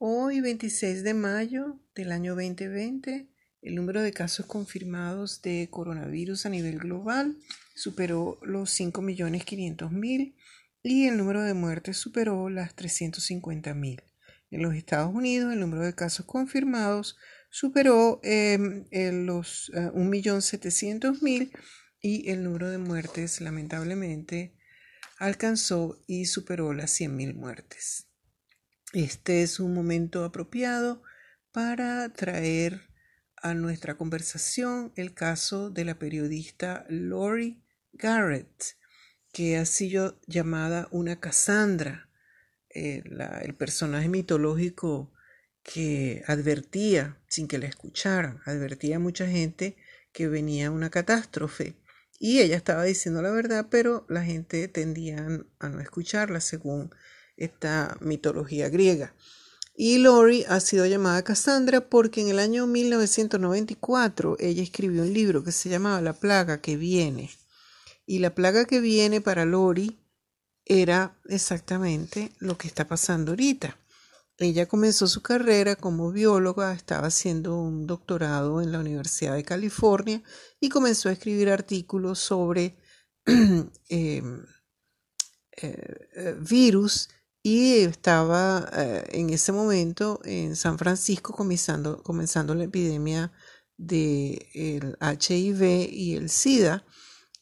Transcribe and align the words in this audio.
Hoy, 0.00 0.40
26 0.40 1.02
de 1.02 1.12
mayo 1.12 1.80
del 1.96 2.12
año 2.12 2.36
2020, 2.36 3.26
el 3.62 3.74
número 3.74 4.00
de 4.00 4.12
casos 4.12 4.46
confirmados 4.46 5.42
de 5.42 5.66
coronavirus 5.72 6.46
a 6.46 6.50
nivel 6.50 6.78
global 6.78 7.36
superó 7.74 8.38
los 8.42 8.78
5.500.000 8.78 10.36
y 10.84 11.08
el 11.08 11.16
número 11.16 11.42
de 11.42 11.54
muertes 11.54 11.96
superó 11.96 12.48
las 12.48 12.76
350.000. 12.76 14.04
En 14.52 14.62
los 14.62 14.76
Estados 14.76 15.12
Unidos, 15.12 15.52
el 15.52 15.58
número 15.58 15.82
de 15.82 15.96
casos 15.96 16.26
confirmados 16.26 17.16
superó 17.50 18.20
em, 18.22 18.84
los 19.26 19.72
1.700.000 19.74 21.42
eh, 21.42 21.50
y 22.00 22.30
el 22.30 22.44
número 22.44 22.70
de 22.70 22.78
muertes, 22.78 23.40
lamentablemente, 23.40 24.54
alcanzó 25.18 26.00
y 26.06 26.26
superó 26.26 26.72
las 26.72 27.00
100.000 27.00 27.34
muertes. 27.34 28.07
Este 28.94 29.42
es 29.42 29.60
un 29.60 29.74
momento 29.74 30.24
apropiado 30.24 31.02
para 31.52 32.10
traer 32.14 32.88
a 33.36 33.52
nuestra 33.52 33.98
conversación 33.98 34.92
el 34.96 35.12
caso 35.12 35.68
de 35.68 35.84
la 35.84 35.98
periodista 35.98 36.86
Lori 36.88 37.62
Garrett, 37.92 38.78
que 39.30 39.58
ha 39.58 39.66
sido 39.66 40.18
llamada 40.26 40.88
una 40.90 41.20
Cassandra, 41.20 42.08
eh, 42.70 43.02
el 43.42 43.54
personaje 43.54 44.08
mitológico 44.08 45.12
que 45.62 46.22
advertía, 46.26 47.18
sin 47.28 47.46
que 47.46 47.58
la 47.58 47.66
escucharan, 47.66 48.40
advertía 48.46 48.96
a 48.96 49.00
mucha 49.00 49.26
gente 49.26 49.76
que 50.12 50.28
venía 50.28 50.70
una 50.70 50.88
catástrofe. 50.88 51.76
Y 52.18 52.40
ella 52.40 52.56
estaba 52.56 52.84
diciendo 52.84 53.20
la 53.20 53.32
verdad, 53.32 53.66
pero 53.70 54.06
la 54.08 54.24
gente 54.24 54.66
tendía 54.66 55.26
a 55.58 55.68
no 55.68 55.80
escucharla 55.80 56.40
según 56.40 56.90
esta 57.38 57.96
mitología 58.00 58.68
griega. 58.68 59.14
Y 59.74 59.98
Lori 59.98 60.44
ha 60.48 60.58
sido 60.58 60.86
llamada 60.86 61.22
Cassandra 61.22 61.88
porque 61.88 62.20
en 62.20 62.28
el 62.28 62.40
año 62.40 62.66
1994 62.66 64.36
ella 64.40 64.62
escribió 64.62 65.02
un 65.02 65.12
libro 65.12 65.44
que 65.44 65.52
se 65.52 65.68
llamaba 65.68 66.00
La 66.00 66.14
plaga 66.14 66.60
que 66.60 66.76
viene. 66.76 67.30
Y 68.04 68.18
la 68.18 68.34
plaga 68.34 68.64
que 68.64 68.80
viene 68.80 69.20
para 69.20 69.44
Lori 69.44 70.00
era 70.64 71.16
exactamente 71.28 72.32
lo 72.40 72.58
que 72.58 72.66
está 72.66 72.88
pasando 72.88 73.32
ahorita. 73.32 73.78
Ella 74.38 74.66
comenzó 74.66 75.06
su 75.06 75.22
carrera 75.22 75.76
como 75.76 76.10
bióloga, 76.12 76.72
estaba 76.72 77.08
haciendo 77.08 77.56
un 77.56 77.86
doctorado 77.86 78.60
en 78.60 78.72
la 78.72 78.80
Universidad 78.80 79.34
de 79.34 79.44
California 79.44 80.22
y 80.60 80.68
comenzó 80.68 81.08
a 81.08 81.12
escribir 81.12 81.50
artículos 81.50 82.18
sobre 82.18 82.76
eh, 83.88 84.22
eh, 85.56 86.36
virus 86.40 87.08
y 87.48 87.78
estaba 87.84 88.68
eh, 88.76 89.04
en 89.12 89.30
ese 89.30 89.52
momento 89.52 90.20
en 90.24 90.54
San 90.54 90.76
Francisco 90.76 91.32
comenzando, 91.32 92.02
comenzando 92.02 92.54
la 92.54 92.64
epidemia 92.64 93.32
del 93.78 94.98
HIV 95.00 95.88
y 95.90 96.14
el 96.16 96.28
SIDA 96.28 96.84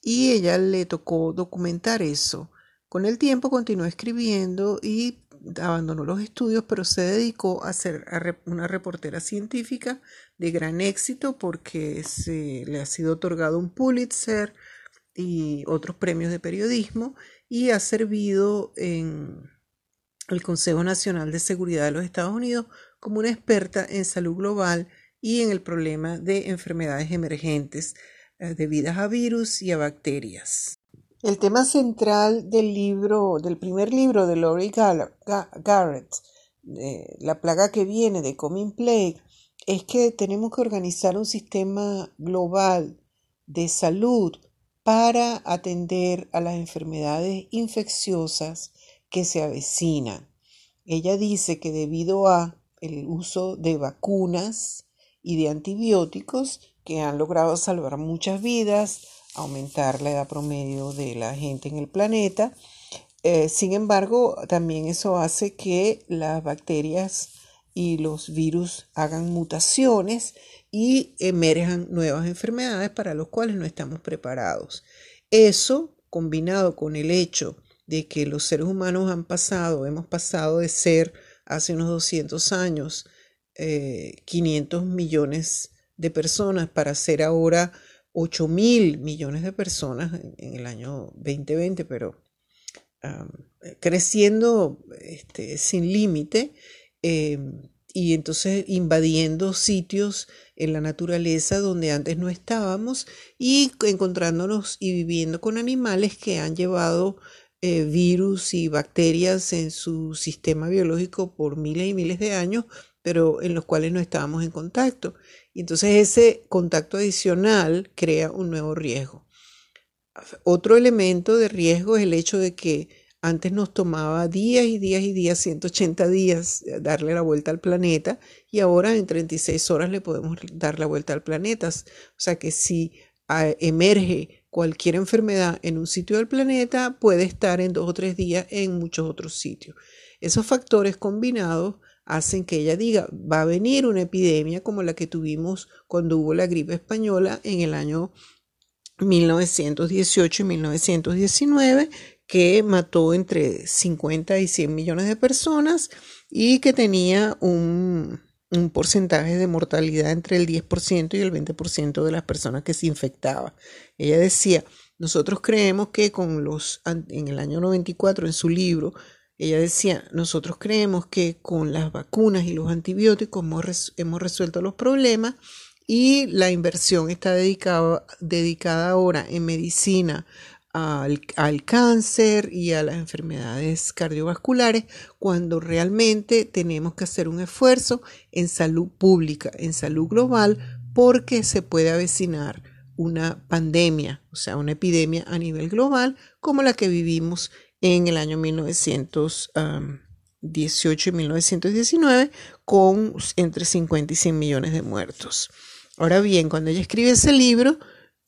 y 0.01 0.31
ella 0.31 0.59
le 0.59 0.87
tocó 0.87 1.33
documentar 1.33 2.03
eso. 2.03 2.53
Con 2.89 3.05
el 3.05 3.19
tiempo 3.19 3.51
continuó 3.51 3.85
escribiendo 3.85 4.79
y 4.81 5.27
abandonó 5.61 6.05
los 6.05 6.21
estudios, 6.21 6.65
pero 6.69 6.85
se 6.85 7.01
dedicó 7.01 7.65
a 7.65 7.73
ser 7.73 8.05
una 8.47 8.69
reportera 8.69 9.19
científica 9.19 10.01
de 10.39 10.53
gran 10.53 10.81
éxito 10.81 11.37
porque 11.37 12.05
se 12.05 12.63
le 12.65 12.81
ha 12.81 12.87
sido 12.87 13.15
otorgado 13.15 13.59
un 13.59 13.71
Pulitzer 13.75 14.55
y 15.17 15.65
otros 15.67 15.97
premios 15.97 16.31
de 16.31 16.39
periodismo 16.39 17.17
y 17.49 17.71
ha 17.71 17.81
servido 17.81 18.73
en 18.77 19.56
el 20.29 20.43
Consejo 20.43 20.83
Nacional 20.83 21.33
de 21.33 21.39
Seguridad 21.39 21.85
de 21.85 21.93
los 21.93 22.05
Estados 22.05 22.35
Unidos 22.35 22.67
como 23.01 23.21
una 23.21 23.31
experta 23.31 23.87
en 23.89 24.05
salud 24.05 24.37
global 24.37 24.89
y 25.21 25.43
en 25.43 25.51
el 25.51 25.63
problema 25.63 26.19
de 26.19 26.51
enfermedades 26.51 27.11
emergentes 27.11 27.95
eh, 28.39 28.55
debidas 28.55 28.99
a 28.99 29.09
virus 29.09 29.63
y 29.63 29.73
a 29.73 29.77
bacterias. 29.77 30.81
El 31.23 31.39
tema 31.39 31.65
central 31.65 32.51
del 32.51 32.75
libro, 32.75 33.39
del 33.43 33.59
primer 33.59 33.93
libro 33.93 34.27
de 34.27 34.37
Laurie 34.37 34.71
Garrett, 34.71 36.15
La 37.21 37.41
plaga 37.41 37.73
que 37.73 37.85
viene 37.85 38.23
de 38.23 38.37
Coming 38.37 38.73
Plague, 38.73 39.17
es 39.67 39.85
que 39.85 40.13
tenemos 40.13 40.55
que 40.55 40.61
organizar 40.61 41.17
un 41.17 41.27
sistema 41.27 42.13
global 42.19 43.01
de 43.47 43.69
salud 43.69 44.33
para 44.83 45.43
atender 45.45 46.29
a 46.33 46.41
las 46.41 46.55
enfermedades 46.55 47.47
infecciosas 47.51 48.73
que 49.11 49.25
se 49.25 49.43
avecina. 49.43 50.29
Ella 50.85 51.17
dice 51.17 51.59
que 51.59 51.73
debido 51.73 52.29
a 52.29 52.57
el 52.81 53.07
uso 53.07 53.57
de 53.57 53.77
vacunas 53.77 54.87
y 55.23 55.43
de 55.43 55.49
antibióticos 55.49 56.61
que 56.85 57.01
han 57.01 57.19
logrado 57.19 57.57
salvar 57.57 57.97
muchas 57.97 58.43
vidas, 58.43 59.09
aumentar 59.35 60.03
la 60.03 60.13
edad 60.13 60.29
promedio 60.29 60.93
de 60.93 61.15
la 61.15 61.35
gente 61.35 61.69
en 61.69 61.79
el 61.79 61.89
planeta, 61.89 62.55
eh, 63.23 63.49
sin 63.49 63.73
embargo, 63.73 64.37
también 64.49 64.87
eso 64.87 65.17
hace 65.17 65.57
que 65.57 66.05
las 66.07 66.45
bacterias 66.45 67.31
y 67.75 67.99
los 67.99 68.33
virus 68.33 68.87
hagan 68.95 69.31
mutaciones 69.33 70.35
y 70.71 71.17
emerjan 71.19 71.89
nuevas 71.91 72.27
enfermedades 72.27 72.91
para 72.91 73.15
las 73.15 73.27
cuales 73.27 73.57
no 73.57 73.65
estamos 73.65 73.99
preparados. 74.01 74.85
Eso, 75.31 75.97
combinado 76.09 76.77
con 76.77 76.95
el 76.95 77.11
hecho 77.11 77.57
de 77.87 78.09
que 78.09 78.27
los 78.27 78.45
seres 78.45 78.67
humanos 78.67 79.11
han 79.11 79.25
pasado, 79.25 79.87
hemos 79.87 80.07
pasado 80.07 80.59
de 80.59 80.69
ser 80.69 81.13
hace 81.45 81.73
unos 81.73 81.89
200 81.89 82.53
años 82.53 83.07
500 83.55 84.83
eh, 84.83 84.87
millones 84.87 85.71
de 85.97 86.11
personas 86.11 86.69
para 86.69 86.95
ser 86.95 87.23
ahora 87.23 87.73
8 88.13 88.49
mil 88.49 88.99
millones 88.99 89.43
de 89.43 89.53
personas 89.53 90.21
en, 90.39 90.57
el 90.57 90.67
año 90.67 91.13
2020, 91.17 91.85
pero 91.85 92.23
creciendo 93.81 94.85
este, 95.01 95.59
sin 95.59 95.93
límite 95.93 96.55
em, 97.03 97.63
y 97.93 98.15
entonces 98.15 98.65
invadiendo 98.69 99.53
sitios 99.55 100.29
en 100.55 100.73
la 100.73 100.81
naturaleza 100.81 101.61
donde 101.61 101.93
antes 101.93 102.19
no 102.19 102.29
estábamos 102.29 103.07
y 103.39 103.73
encontrándonos 103.85 104.77
y 104.81 104.93
viviendo 104.93 105.41
con 105.41 105.57
animales 105.57 106.17
que 106.17 106.39
han 106.39 106.57
llevado 106.57 107.17
eh, 107.67 107.85
virus 107.85 108.55
y 108.55 108.69
bacterias 108.69 109.53
en 109.53 109.71
su 109.71 110.15
sistema 110.15 110.69
biológico 110.69 111.35
por 111.35 111.57
miles 111.57 111.89
y 111.89 111.95
miles 111.95 112.19
de 112.19 112.35
años, 112.35 112.65
pero 113.03 113.43
en 113.43 113.55
los 113.55 113.65
cuales 113.65 113.93
no 113.93 114.01
estábamos 114.01 114.45
en 114.45 114.51
contacto. 114.51 115.15
Entonces 115.55 115.97
ese 115.97 116.45
contacto 116.49 116.97
adicional 116.97 117.91
crea 117.95 118.31
un 118.31 118.51
nuevo 118.51 118.75
riesgo. 118.75 119.27
Otro 120.45 120.77
elemento 120.77 121.37
de 121.37 121.49
riesgo 121.49 121.97
es 121.97 122.05
el 122.05 122.15
hecho 122.15 122.39
de 122.39 122.55
que 122.55 122.89
antes 123.21 123.51
nos 123.51 123.75
tomaba 123.75 124.29
días 124.29 124.65
y 124.67 124.79
días 124.79 125.03
y 125.03 125.13
días, 125.13 125.39
180 125.41 126.07
días, 126.09 126.63
eh, 126.63 126.79
darle 126.81 127.15
la 127.15 127.23
vuelta 127.23 127.51
al 127.51 127.59
planeta 127.59 128.21
y 128.51 128.61
ahora 128.61 128.95
en 128.95 129.07
36 129.07 129.71
horas 129.71 129.91
le 129.91 130.01
podemos 130.01 130.39
dar 130.53 130.79
la 130.79 130.87
vuelta 130.87 131.13
al 131.13 131.25
planeta. 131.25 131.69
O 131.69 131.73
sea 132.17 132.37
que 132.39 132.53
si 132.53 132.93
emerge 133.29 134.45
cualquier 134.51 134.95
enfermedad 134.95 135.59
en 135.63 135.79
un 135.79 135.87
sitio 135.87 136.17
del 136.17 136.29
planeta 136.29 136.99
puede 136.99 137.25
estar 137.25 137.61
en 137.61 137.73
dos 137.73 137.89
o 137.89 137.95
tres 137.95 138.17
días 138.17 138.47
en 138.51 138.79
muchos 138.79 139.09
otros 139.09 139.35
sitios. 139.35 139.77
Esos 140.21 140.47
factores 140.47 140.97
combinados 140.97 141.77
hacen 142.05 142.45
que 142.45 142.57
ella 142.57 142.77
diga, 142.77 143.09
va 143.13 143.43
a 143.43 143.45
venir 143.45 143.85
una 143.85 144.03
epidemia 144.03 144.63
como 144.63 144.83
la 144.83 144.95
que 144.95 145.07
tuvimos 145.07 145.69
cuando 145.89 146.19
hubo 146.19 146.35
la 146.35 146.47
gripe 146.47 146.75
española 146.75 147.41
en 147.43 147.61
el 147.61 147.75
año 147.75 148.13
1918 148.99 150.43
y 150.43 150.47
1919, 150.47 151.91
que 152.27 152.63
mató 152.63 153.13
entre 153.13 153.67
50 153.67 154.39
y 154.39 154.49
100 154.49 154.75
millones 154.75 155.07
de 155.07 155.17
personas 155.17 155.91
y 156.31 156.61
que 156.61 156.73
tenía 156.73 157.37
un, 157.41 158.21
un 158.51 158.71
porcentaje 158.71 159.37
de 159.37 159.47
mortalidad 159.47 160.11
entre 160.11 160.37
el 160.37 160.47
10% 160.47 161.15
y 161.15 161.21
el 161.21 161.33
20% 161.33 162.05
de 162.05 162.13
las 162.13 162.23
personas 162.23 162.63
que 162.63 162.75
se 162.75 162.87
infectaban. 162.87 163.55
Ella 163.99 164.19
decía, 164.19 164.65
nosotros 164.99 165.41
creemos 165.41 165.89
que 165.89 166.13
con 166.13 166.45
los, 166.45 166.81
en 166.85 167.29
el 167.29 167.39
año 167.39 167.61
94, 167.61 168.27
en 168.27 168.33
su 168.33 168.49
libro, 168.49 168.95
ella 169.39 169.59
decía, 169.59 170.05
nosotros 170.13 170.57
creemos 170.59 171.07
que 171.07 171.39
con 171.43 171.73
las 171.73 171.93
vacunas 171.93 172.45
y 172.45 172.55
los 172.55 172.71
antibióticos 172.71 173.45
hemos, 173.45 173.95
hemos 173.97 174.23
resuelto 174.23 174.63
los 174.63 174.75
problemas 174.75 175.35
y 175.87 176.27
la 176.27 176.51
inversión 176.51 177.11
está 177.11 177.35
dedicada 177.35 178.91
ahora 178.91 179.27
en 179.29 179.45
medicina 179.45 180.27
al, 180.77 181.65
cáncer 181.65 182.53
y 182.53 182.73
a 182.73 182.83
las 182.83 182.97
enfermedades 182.97 183.95
cardiovasculares 183.95 184.85
cuando 185.19 185.59
realmente 185.59 186.45
tenemos 186.45 186.95
que 186.95 187.05
hacer 187.05 187.29
un 187.29 187.41
esfuerzo 187.41 188.03
en 188.31 188.49
salud 188.49 188.89
pública, 188.89 189.51
en 189.55 189.73
salud 189.73 190.07
global, 190.07 190.59
porque 190.93 191.45
se 191.45 191.63
puede 191.63 191.91
avecinar 191.91 192.63
una 192.97 193.47
pandemia, 193.49 194.23
o 194.31 194.37
sea, 194.37 194.57
una 194.57 194.73
epidemia 194.73 195.25
a 195.27 195.39
nivel 195.39 195.71
global 195.71 196.17
como 196.41 196.63
la 196.63 196.75
que 196.75 196.89
vivimos 196.89 197.51
en 197.81 198.09
el 198.09 198.19
año 198.19 198.37
1918 198.37 200.07
1918 200.43 201.11
y 201.11 201.13
1919 201.13 202.31
con 202.65 203.15
entre 203.37 203.65
50 203.65 204.13
y 204.13 204.17
100 204.17 204.39
millones 204.39 204.73
de 204.73 204.83
muertos. 204.83 205.51
Ahora 205.97 206.21
bien, 206.21 206.49
cuando 206.49 206.71
ella 206.71 206.81
escribe 206.81 207.11
ese 207.11 207.33
libro, 207.33 207.79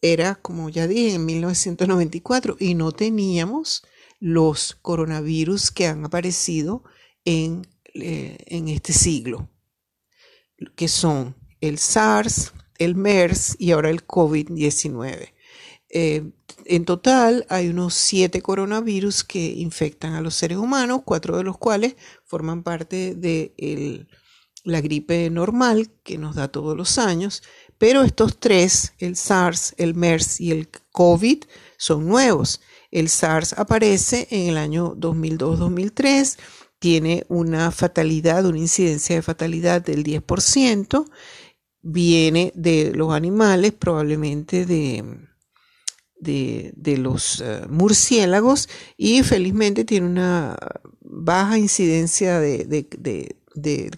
era, 0.02 0.36
como 0.36 0.68
ya 0.68 0.86
dije, 0.86 1.14
en 1.14 1.26
1994 1.26 2.56
y 2.58 2.74
no 2.74 2.92
teníamos 2.92 3.82
los 4.20 4.76
coronavirus 4.82 5.70
que 5.70 5.86
han 5.86 6.04
aparecido 6.04 6.84
en, 7.24 7.66
eh, 7.94 8.38
en 8.46 8.68
este 8.68 8.92
siglo, 8.92 9.50
que 10.76 10.88
son 10.88 11.36
el 11.60 11.78
SARS, 11.78 12.52
el 12.78 12.94
MERS 12.94 13.56
y 13.58 13.72
ahora 13.72 13.90
el 13.90 14.06
COVID-19. 14.06 15.34
Eh, 15.90 16.30
en 16.66 16.84
total 16.84 17.46
hay 17.48 17.68
unos 17.68 17.94
siete 17.94 18.42
coronavirus 18.42 19.24
que 19.24 19.46
infectan 19.46 20.14
a 20.14 20.20
los 20.20 20.34
seres 20.34 20.58
humanos, 20.58 21.02
cuatro 21.04 21.36
de 21.36 21.44
los 21.44 21.56
cuales 21.56 21.96
forman 22.24 22.62
parte 22.62 23.14
de 23.14 23.54
la 24.64 24.80
gripe 24.80 25.30
normal 25.30 25.90
que 26.02 26.18
nos 26.18 26.36
da 26.36 26.48
todos 26.48 26.76
los 26.76 26.98
años, 26.98 27.42
pero 27.78 28.02
estos 28.02 28.38
tres, 28.38 28.92
el 28.98 29.16
SARS, 29.16 29.74
el 29.78 29.94
MERS 29.94 30.40
y 30.40 30.50
el 30.50 30.68
COVID, 30.92 31.44
son 31.76 32.06
nuevos. 32.06 32.60
El 32.90 33.08
SARS 33.08 33.52
aparece 33.54 34.26
en 34.30 34.48
el 34.48 34.56
año 34.56 34.94
2002-2003, 34.96 36.38
tiene 36.78 37.24
una 37.28 37.70
fatalidad, 37.70 38.46
una 38.46 38.58
incidencia 38.58 39.16
de 39.16 39.22
fatalidad 39.22 39.82
del 39.82 40.04
10%, 40.04 41.10
viene 41.82 42.52
de 42.54 42.92
los 42.94 43.12
animales, 43.12 43.72
probablemente 43.72 44.66
de, 44.66 45.04
de, 46.18 46.98
los 46.98 47.40
eh, 47.40 47.62
murciélagos, 47.68 48.68
y 48.96 49.22
felizmente 49.22 49.84
tiene 49.84 50.06
una 50.06 50.56
baja 51.00 51.58
incidencia 51.58 52.40
de, 52.40 52.64
de 52.64 53.37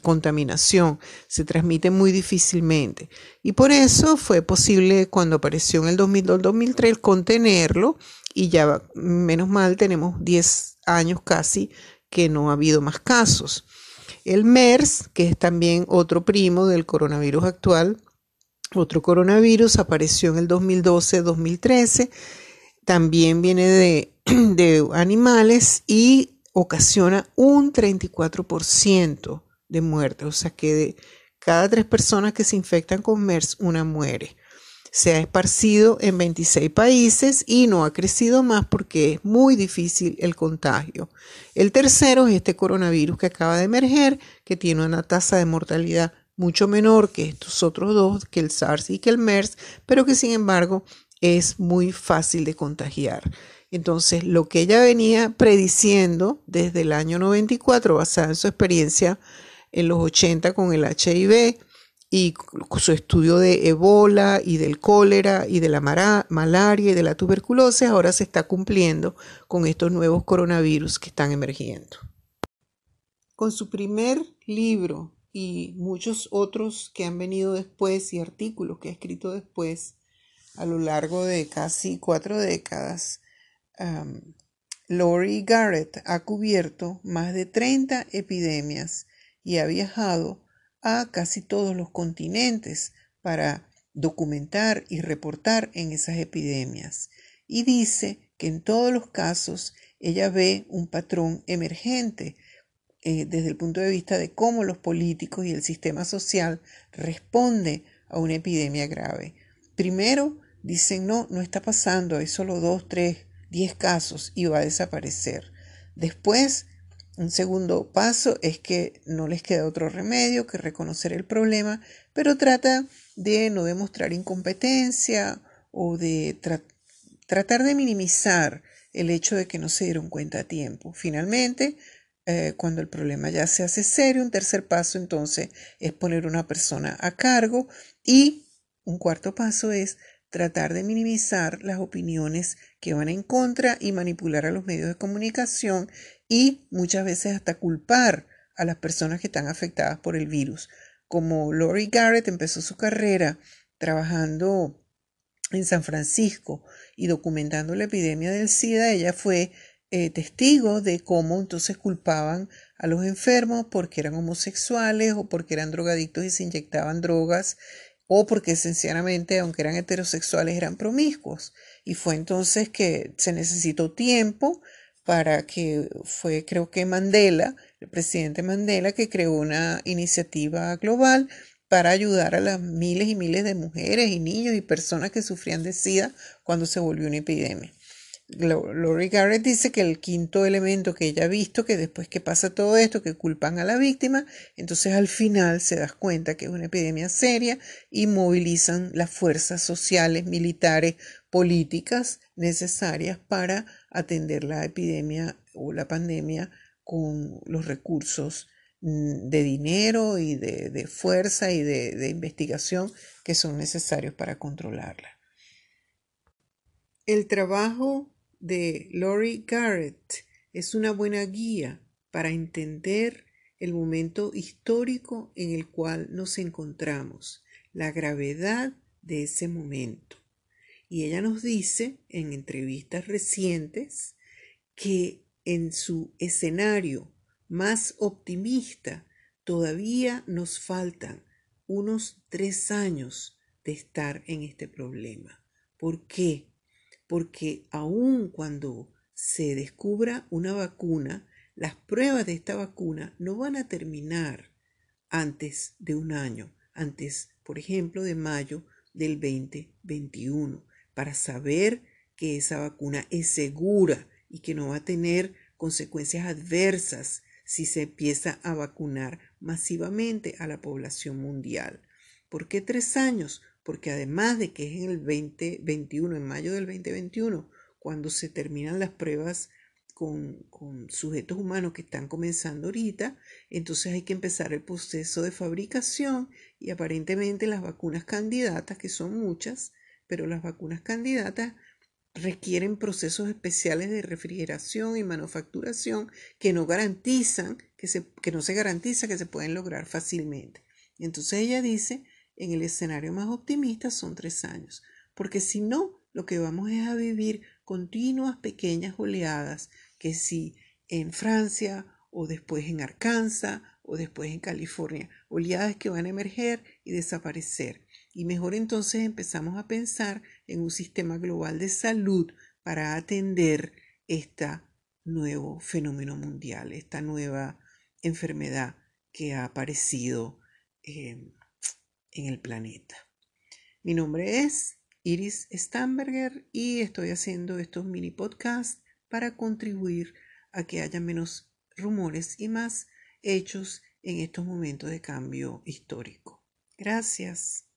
contaminación, 0.03 0.99
se 1.29 1.45
transmite 1.45 1.91
muy 1.91 2.13
difícilmente. 2.13 3.09
Y 3.43 3.53
por 3.53 3.73
eso 3.73 4.17
fue 4.17 4.43
posible 4.43 5.09
cuando 5.09 5.37
apareció 5.37 5.83
en 5.83 5.89
el 5.89 5.97
2002-2003 5.97 7.01
contenerlo 7.01 7.99
y 8.35 8.49
ya 8.49 8.83
menos 8.95 9.49
mal 9.49 9.77
tenemos 9.77 10.17
10 10.23 10.79
años 10.87 11.21
casi 11.23 11.71
que 12.11 12.29
no 12.29 12.51
ha 12.51 12.55
habido 12.55 12.81
más 12.81 13.01
casos. 13.01 13.65
El 14.25 14.45
MERS, 14.45 15.09
que 15.13 15.29
es 15.29 15.39
también 15.39 15.85
otro 15.89 16.25
primo 16.25 16.67
del 16.67 16.87
coronavirus 16.87 17.45
actual, 17.45 18.03
otro 18.75 19.03
coronavirus, 19.03 19.79
apareció 19.79 20.31
en 20.33 20.39
el 20.39 20.49
2012-2013, 20.49 22.11
también 22.85 23.43
viene 23.43 23.67
de, 23.67 24.13
de 24.25 24.87
animales 24.93 25.83
y 25.87 26.41
ocasiona 26.53 27.29
un 27.37 27.73
34% 27.73 29.43
de 29.71 29.81
muerte, 29.81 30.27
o 30.27 30.33
sea 30.33 30.51
que 30.51 30.75
de 30.75 30.97
cada 31.39 31.69
tres 31.69 31.87
personas 31.87 32.35
que 32.35 32.45
se 32.45 32.57
infectan 32.57 33.01
con 33.01 33.23
MERS, 33.23 33.57
una 33.61 33.85
muere. 33.85 34.37
Se 34.93 35.15
ha 35.15 35.21
esparcido 35.21 35.97
en 36.01 36.19
26 36.19 36.69
países 36.71 37.45
y 37.47 37.69
no 37.69 37.85
ha 37.85 37.93
crecido 37.93 38.43
más 38.43 38.67
porque 38.67 39.15
es 39.15 39.25
muy 39.25 39.55
difícil 39.57 40.17
el 40.19 40.35
contagio. 40.35 41.09
El 41.55 41.71
tercero 41.71 42.27
es 42.27 42.35
este 42.35 42.57
coronavirus 42.57 43.17
que 43.17 43.27
acaba 43.27 43.57
de 43.57 43.65
emerger, 43.65 44.19
que 44.45 44.57
tiene 44.57 44.85
una 44.85 45.05
tasa 45.05 45.37
de 45.37 45.47
mortalidad 45.47 46.13
mucho 46.37 46.67
menor 46.67 47.11
que 47.11 47.29
estos 47.29 47.63
otros 47.63 47.95
dos, 47.95 48.25
que 48.25 48.41
el 48.41 48.51
SARS 48.51 48.91
y 48.91 48.99
que 48.99 49.11
el 49.11 49.19
MERS, 49.19 49.59
pero 49.87 50.05
que 50.05 50.15
sin 50.15 50.33
embargo 50.33 50.85
es 51.21 51.61
muy 51.61 51.93
fácil 51.93 52.45
de 52.45 52.55
contagiar. 52.55 53.31
Entonces, 53.71 54.25
lo 54.25 54.49
que 54.49 54.63
ella 54.63 54.81
venía 54.81 55.35
prediciendo 55.37 56.43
desde 56.47 56.81
el 56.81 56.93
año 56.93 57.19
94, 57.19 57.95
basada 57.95 58.29
en 58.29 58.37
su 58.37 58.49
experiencia 58.49 59.21
en 59.73 59.89
los 59.89 60.01
80 60.01 60.53
con 60.53 60.73
el 60.73 60.85
HIV 60.85 61.59
y 62.11 62.35
su 62.79 62.93
estudio 62.93 63.39
de 63.39 63.69
Ebola 63.69 64.41
y 64.45 64.57
del 64.57 64.81
cólera 64.81 65.47
y 65.47 65.61
de 65.61 65.69
la 65.69 65.81
malaria 65.81 66.91
y 66.91 66.95
de 66.95 67.03
la 67.05 67.15
tuberculosis 67.15 67.89
ahora 67.89 68.13
se 68.13 68.25
está 68.25 68.43
cumpliendo 68.43 69.15
con 69.47 69.67
estos 69.67 69.93
nuevos 69.93 70.25
coronavirus 70.25 70.99
que 70.99 71.11
están 71.11 71.31
emergiendo. 71.31 71.99
Con 73.37 73.53
su 73.53 73.71
primer 73.71 74.21
libro 74.45 75.15
y 75.33 75.75
muchos 75.77 76.29
otros 76.33 76.91
que 76.93 77.05
han 77.05 77.17
venido 77.17 77.53
después 77.55 78.13
y 78.13 78.19
artículos 78.19 78.81
que 78.81 78.89
ha 78.89 78.93
escrito 78.93 79.33
después 79.33 79.95
a 80.57 80.67
lo 80.67 80.81
largo 80.81 81.25
de 81.25 81.47
casi 81.47 81.99
cuatro 81.99 82.39
décadas, 82.39 83.21
um, 83.79 84.21
Lori 84.89 85.43
Garrett 85.43 86.03
ha 86.05 86.25
cubierto 86.25 87.01
más 87.05 87.33
de 87.33 87.47
30 87.47 88.09
epidemias 88.11 89.07
y 89.43 89.59
ha 89.59 89.67
viajado 89.67 90.45
a 90.83 91.09
casi 91.11 91.41
todos 91.43 91.77
los 91.77 91.91
continentes 91.91 92.93
para 93.23 93.69
documentar 93.93 94.85
y 94.89 95.01
reportar 95.01 95.71
en 95.75 95.93
esas 95.93 96.17
epidemias. 96.17 97.11
Y 97.47 97.65
dice 97.65 98.31
que 98.39 98.47
en 98.47 98.63
todos 98.63 98.93
los 98.93 99.09
casos 99.09 99.75
ella 99.99 100.31
ve 100.31 100.65
un 100.69 100.87
patrón 100.87 101.45
emergente 101.47 102.37
eh, 103.03 103.27
desde 103.27 103.49
el 103.49 103.57
punto 103.57 103.81
de 103.81 103.91
vista 103.91 104.19
de 104.19 104.33
cómo 104.33 104.65
los 104.65 104.79
políticos 104.79 105.47
y 105.47 105.51
el 105.51 105.63
sistema 105.63 106.05
social 106.05 106.61
responde 106.93 107.85
a 108.09 108.19
una 108.19 108.35
epidemia 108.35 108.87
grave. 108.87 109.35
Primero, 109.75 110.39
dicen, 110.63 111.07
no, 111.07 111.27
no 111.31 111.41
está 111.41 111.63
pasando, 111.63 112.19
hay 112.19 112.27
solo 112.27 112.61
dos, 112.61 112.89
tres, 112.89 113.27
diez 113.51 113.75
casos 113.75 114.33
y 114.35 114.47
va 114.47 114.59
a 114.59 114.65
desaparecer. 114.65 115.53
Después 115.95 116.67
un 117.21 117.31
segundo 117.31 117.93
paso 117.93 118.39
es 118.41 118.59
que 118.59 119.03
no 119.05 119.29
les 119.29 119.43
queda 119.43 119.67
otro 119.67 119.91
remedio 119.91 120.47
que 120.47 120.57
reconocer 120.57 121.13
el 121.13 121.27
problema, 121.27 121.83
pero 122.15 122.39
trata 122.39 122.87
de 123.15 123.51
no 123.51 123.65
demostrar 123.65 124.15
incompetencia 124.15 125.43
o 125.71 125.99
de 125.99 126.41
tratar 127.27 127.63
de 127.63 127.75
minimizar 127.75 128.63
el 128.95 129.11
hecho 129.11 129.37
de 129.37 129.47
que 129.47 129.59
no 129.59 129.69
se 129.69 129.85
dieron 129.85 130.09
cuenta 130.09 130.41
a 130.41 130.45
tiempo. 130.45 130.95
Finalmente, 130.95 131.77
eh, 132.25 132.55
cuando 132.57 132.81
el 132.81 132.89
problema 132.89 133.29
ya 133.29 133.47
se 133.47 133.65
hace 133.65 133.85
serio, 133.85 134.23
un 134.23 134.31
tercer 134.31 134.67
paso 134.67 134.97
entonces 134.97 135.51
es 135.79 135.93
poner 135.93 136.27
una 136.27 136.49
persona 136.49 136.97
a 137.01 137.17
cargo 137.17 137.69
y 138.03 138.47
un 138.85 138.97
cuarto 138.97 139.35
paso 139.35 139.73
es 139.73 139.99
tratar 140.31 140.73
de 140.73 140.85
minimizar 140.85 141.63
las 141.63 141.81
opiniones 141.81 142.57
que 142.81 142.95
van 142.95 143.11
en 143.11 143.23
contra 143.23 143.77
y 143.79 143.93
manipular 143.93 144.47
a 144.47 144.53
los 144.53 144.65
medios 144.65 144.89
de 144.89 144.95
comunicación 144.95 145.91
y 146.31 146.67
muchas 146.71 147.05
veces 147.05 147.35
hasta 147.35 147.59
culpar 147.59 148.27
a 148.57 148.65
las 148.65 148.77
personas 148.77 149.21
que 149.21 149.27
están 149.27 149.49
afectadas 149.49 149.99
por 149.99 150.17
el 150.17 150.29
virus. 150.29 150.71
Como 151.09 151.53
Lori 151.53 151.89
Garrett 151.89 152.29
empezó 152.29 152.63
su 152.63 152.77
carrera 152.77 153.39
trabajando 153.79 154.81
en 155.51 155.65
San 155.65 155.83
Francisco 155.83 156.63
y 156.97 157.09
documentando 157.09 157.75
la 157.75 157.85
epidemia 157.85 158.31
del 158.31 158.49
SIDA, 158.49 158.93
ella 158.93 159.13
fue 159.13 159.51
eh, 159.91 160.11
testigo 160.11 160.81
de 160.81 161.01
cómo 161.01 161.41
entonces 161.41 161.77
culpaban 161.77 162.49
a 162.79 162.87
los 162.87 163.05
enfermos 163.05 163.67
porque 163.69 164.01
eran 164.01 164.15
homosexuales 164.15 165.15
o 165.15 165.29
porque 165.29 165.55
eran 165.55 165.73
drogadictos 165.73 166.25
y 166.25 166.31
se 166.31 166.45
inyectaban 166.45 167.01
drogas 167.01 167.57
o 168.07 168.27
porque 168.27 168.55
sencillamente, 168.55 169.41
aunque 169.41 169.63
eran 169.63 169.75
heterosexuales, 169.75 170.57
eran 170.57 170.77
promiscuos. 170.77 171.55
Y 171.85 171.95
fue 171.95 172.15
entonces 172.15 172.69
que 172.69 173.15
se 173.19 173.33
necesitó 173.33 173.93
tiempo 173.93 174.63
para 175.11 175.45
que 175.45 175.89
fue, 176.05 176.45
creo 176.45 176.71
que 176.71 176.87
Mandela, 176.87 177.57
el 177.81 177.89
presidente 177.89 178.45
Mandela, 178.45 178.93
que 178.93 179.09
creó 179.09 179.33
una 179.33 179.81
iniciativa 179.85 180.77
global 180.77 181.29
para 181.67 181.91
ayudar 181.91 182.37
a 182.37 182.41
las 182.41 182.61
miles 182.61 183.09
y 183.09 183.17
miles 183.17 183.43
de 183.43 183.57
mujeres 183.57 184.09
y 184.09 184.21
niños 184.21 184.55
y 184.55 184.61
personas 184.61 185.11
que 185.11 185.23
sufrían 185.23 185.65
de 185.65 185.73
SIDA 185.73 186.15
cuando 186.45 186.65
se 186.65 186.79
volvió 186.79 187.09
una 187.09 187.17
epidemia. 187.17 187.75
Lori 188.29 189.09
Garrett 189.09 189.43
dice 189.43 189.73
que 189.73 189.81
el 189.81 189.99
quinto 189.99 190.47
elemento 190.47 190.95
que 190.95 191.07
ella 191.07 191.25
ha 191.25 191.29
visto, 191.29 191.65
que 191.65 191.77
después 191.77 192.07
que 192.07 192.21
pasa 192.21 192.55
todo 192.55 192.77
esto, 192.77 193.03
que 193.03 193.15
culpan 193.15 193.59
a 193.59 193.65
la 193.65 193.79
víctima, 193.79 194.27
entonces 194.57 194.95
al 194.95 195.09
final 195.09 195.61
se 195.61 195.75
das 195.75 195.93
cuenta 195.93 196.37
que 196.37 196.45
es 196.45 196.53
una 196.53 196.67
epidemia 196.67 197.09
seria 197.09 197.59
y 197.91 198.07
movilizan 198.07 198.93
las 198.95 199.11
fuerzas 199.11 199.61
sociales, 199.61 200.27
militares, 200.27 200.95
políticas 201.31 202.21
necesarias 202.37 203.19
para 203.19 203.67
atender 203.91 204.45
la 204.45 204.65
epidemia 204.65 205.37
o 205.55 205.73
la 205.73 205.89
pandemia 205.89 206.51
con 206.85 207.41
los 207.47 207.67
recursos 207.67 208.49
mm, 208.81 209.29
de 209.29 209.43
dinero 209.43 210.19
y 210.19 210.37
de, 210.37 210.87
fuerza 210.87 211.53
y 211.53 211.63
de 211.63 212.09
investigación 212.09 212.93
que 213.25 213.35
son 213.35 213.59
necesarios 213.59 214.15
para 214.15 214.39
controlarla. 214.39 215.19
El 217.07 217.27
trabajo 217.27 218.09
de 218.39 218.89
Lori 218.93 219.45
Garrett 219.47 220.25
es 220.53 220.75
una 220.75 220.93
buena 220.93 221.25
guía 221.25 221.81
para 222.11 222.31
entender 222.31 223.25
el 223.59 223.75
momento 223.75 224.31
histórico 224.33 225.33
en 225.35 225.53
el 225.53 225.69
cual 225.69 226.09
nos 226.11 226.39
encontramos, 226.39 227.45
la 227.73 227.93
gravedad 227.93 228.73
de 229.03 229.25
ese 229.25 229.49
momento. 229.49 230.20
Y 230.91 231.05
ella 231.05 231.23
nos 231.23 231.43
dice 231.43 232.01
en 232.09 232.33
entrevistas 232.33 233.07
recientes 233.07 234.17
que 234.75 235.25
en 235.45 235.73
su 235.73 236.13
escenario 236.19 237.15
más 237.49 237.95
optimista, 237.99 239.07
todavía 239.45 240.25
nos 240.27 240.59
faltan 240.59 241.25
unos 241.69 242.25
tres 242.29 242.73
años 242.73 243.39
de 243.65 243.71
estar 243.71 244.25
en 244.27 244.43
este 244.43 244.67
problema. 244.67 245.45
¿Por 245.79 246.09
qué? 246.09 246.51
Porque 247.07 247.69
aun 247.71 248.29
cuando 248.29 248.93
se 249.15 249.55
descubra 249.55 250.27
una 250.29 250.53
vacuna, 250.55 251.29
las 251.55 251.77
pruebas 251.77 252.27
de 252.27 252.33
esta 252.33 252.57
vacuna 252.57 253.15
no 253.21 253.37
van 253.37 253.55
a 253.55 253.69
terminar 253.69 254.51
antes 255.09 255.77
de 255.79 255.95
un 255.95 256.11
año, 256.11 256.53
antes, 256.73 257.29
por 257.45 257.61
ejemplo, 257.61 258.03
de 258.03 258.17
mayo 258.17 258.65
del 258.93 259.21
2021, 259.21 260.65
para 260.95 261.15
saber 261.15 261.83
que 262.17 262.37
esa 262.37 262.59
vacuna 262.59 263.07
es 263.11 263.29
segura 263.29 264.07
y 264.29 264.41
que 264.41 264.55
no 264.55 264.69
va 264.69 264.77
a 264.77 264.85
tener 264.85 265.35
consecuencias 265.57 266.27
adversas 266.27 267.23
si 267.45 267.67
se 267.67 267.83
empieza 267.83 268.39
a 268.43 268.55
vacunar 268.55 269.19
masivamente 269.41 270.37
a 270.39 270.47
la 270.47 270.61
población 270.61 271.19
mundial. 271.19 271.83
¿Por 272.29 272.47
qué 272.47 272.61
tres 272.61 272.97
años? 272.97 273.43
Porque 273.65 273.91
además 273.91 274.39
de 274.39 274.53
que 274.53 274.69
es 274.69 274.83
en 274.85 274.91
el 274.91 274.99
2021, 274.99 276.17
en 276.17 276.25
mayo 276.25 276.53
del 276.53 276.67
2021, 276.67 277.51
cuando 277.79 278.09
se 278.09 278.29
terminan 278.29 278.79
las 278.79 278.91
pruebas 278.91 279.49
con, 279.95 280.45
con, 280.49 280.89
sujetos 280.91 281.39
humanos 281.39 281.73
que 281.73 281.83
están 281.83 282.07
comenzando 282.07 282.69
ahorita, 282.69 283.19
entonces 283.51 283.93
hay 283.93 284.03
que 284.03 284.13
empezar 284.13 284.53
el 284.53 284.63
proceso 284.63 285.23
de 285.23 285.31
fabricación 285.31 286.31
y 286.59 286.71
aparentemente 286.71 287.47
las 287.47 287.63
vacunas 287.63 288.05
candidatas, 288.05 288.79
que 288.79 288.89
son 288.89 289.19
muchas, 289.19 289.73
pero 290.11 290.27
las 290.27 290.43
vacunas 290.43 290.81
candidatas 290.81 291.55
requieren 292.15 292.77
procesos 292.77 293.29
especiales 293.29 293.91
de 293.91 294.03
refrigeración 294.03 294.97
y 294.97 295.05
manufacturación 295.05 296.11
que 296.41 296.53
no 296.53 296.67
garantizan, 296.67 297.59
que, 297.77 297.87
se, 297.87 298.11
no 298.33 298.43
se 298.43 298.55
garantiza 298.55 299.07
que 299.07 299.17
se 299.17 299.27
pueden 299.27 299.55
lograr 299.55 299.87
fácilmente. 299.87 300.65
Entonces 300.99 301.39
ella 301.39 301.63
dice, 301.63 302.03
en 302.35 302.51
el 302.51 302.63
escenario 302.63 303.13
más 303.13 303.29
optimista 303.29 303.93
son 303.93 304.17
tres 304.17 304.45
años, 304.45 304.83
porque 305.15 305.41
si 305.41 305.61
no, 305.61 306.03
lo 306.13 306.27
que 306.27 306.41
vamos 306.41 306.73
es 306.73 306.89
a 306.89 306.97
vivir 306.97 307.43
continuas 307.63 308.37
pequeñas 308.39 308.97
oleadas, 308.99 309.71
que 309.97 310.13
si 310.13 310.57
en 310.89 311.13
Francia 311.13 311.87
o 312.11 312.27
después 312.27 312.65
en 312.69 312.81
Arkansas 312.81 313.63
o 313.83 313.97
después 313.97 314.33
en 314.33 314.41
California, 314.41 315.09
oleadas 315.29 315.77
que 315.77 315.89
van 315.89 316.07
a 316.07 316.09
emerger 316.09 316.65
y 316.83 316.91
desaparecer. 316.91 317.87
Y 318.13 318.25
mejor 318.25 318.55
entonces 318.55 319.03
empezamos 319.03 319.57
a 319.57 319.69
pensar 319.69 320.23
en 320.47 320.61
un 320.61 320.71
sistema 320.71 321.19
global 321.19 321.59
de 321.59 321.69
salud 321.69 322.33
para 322.63 322.97
atender 322.97 323.73
este 324.09 324.61
nuevo 325.05 325.61
fenómeno 325.61 326.17
mundial, 326.17 326.73
esta 326.73 327.01
nueva 327.01 327.59
enfermedad 328.03 328.77
que 329.13 329.35
ha 329.35 329.45
aparecido 329.45 330.41
eh, 330.83 331.33
en 332.13 332.27
el 332.27 332.41
planeta. 332.41 332.97
Mi 333.83 333.95
nombre 333.95 334.41
es 334.41 334.79
Iris 335.03 335.49
Stamberger 335.53 336.47
y 336.53 336.81
estoy 336.81 337.11
haciendo 337.11 337.59
estos 337.59 337.85
mini 337.85 338.11
podcasts 338.11 338.83
para 339.09 339.37
contribuir 339.37 340.15
a 340.53 340.65
que 340.65 340.83
haya 340.83 341.01
menos 341.01 341.51
rumores 341.77 342.39
y 342.39 342.49
más 342.49 342.89
hechos 343.23 343.83
en 344.03 344.19
estos 344.19 344.45
momentos 344.45 344.91
de 344.91 345.01
cambio 345.01 345.63
histórico. 345.65 346.45
Gracias. 346.77 347.70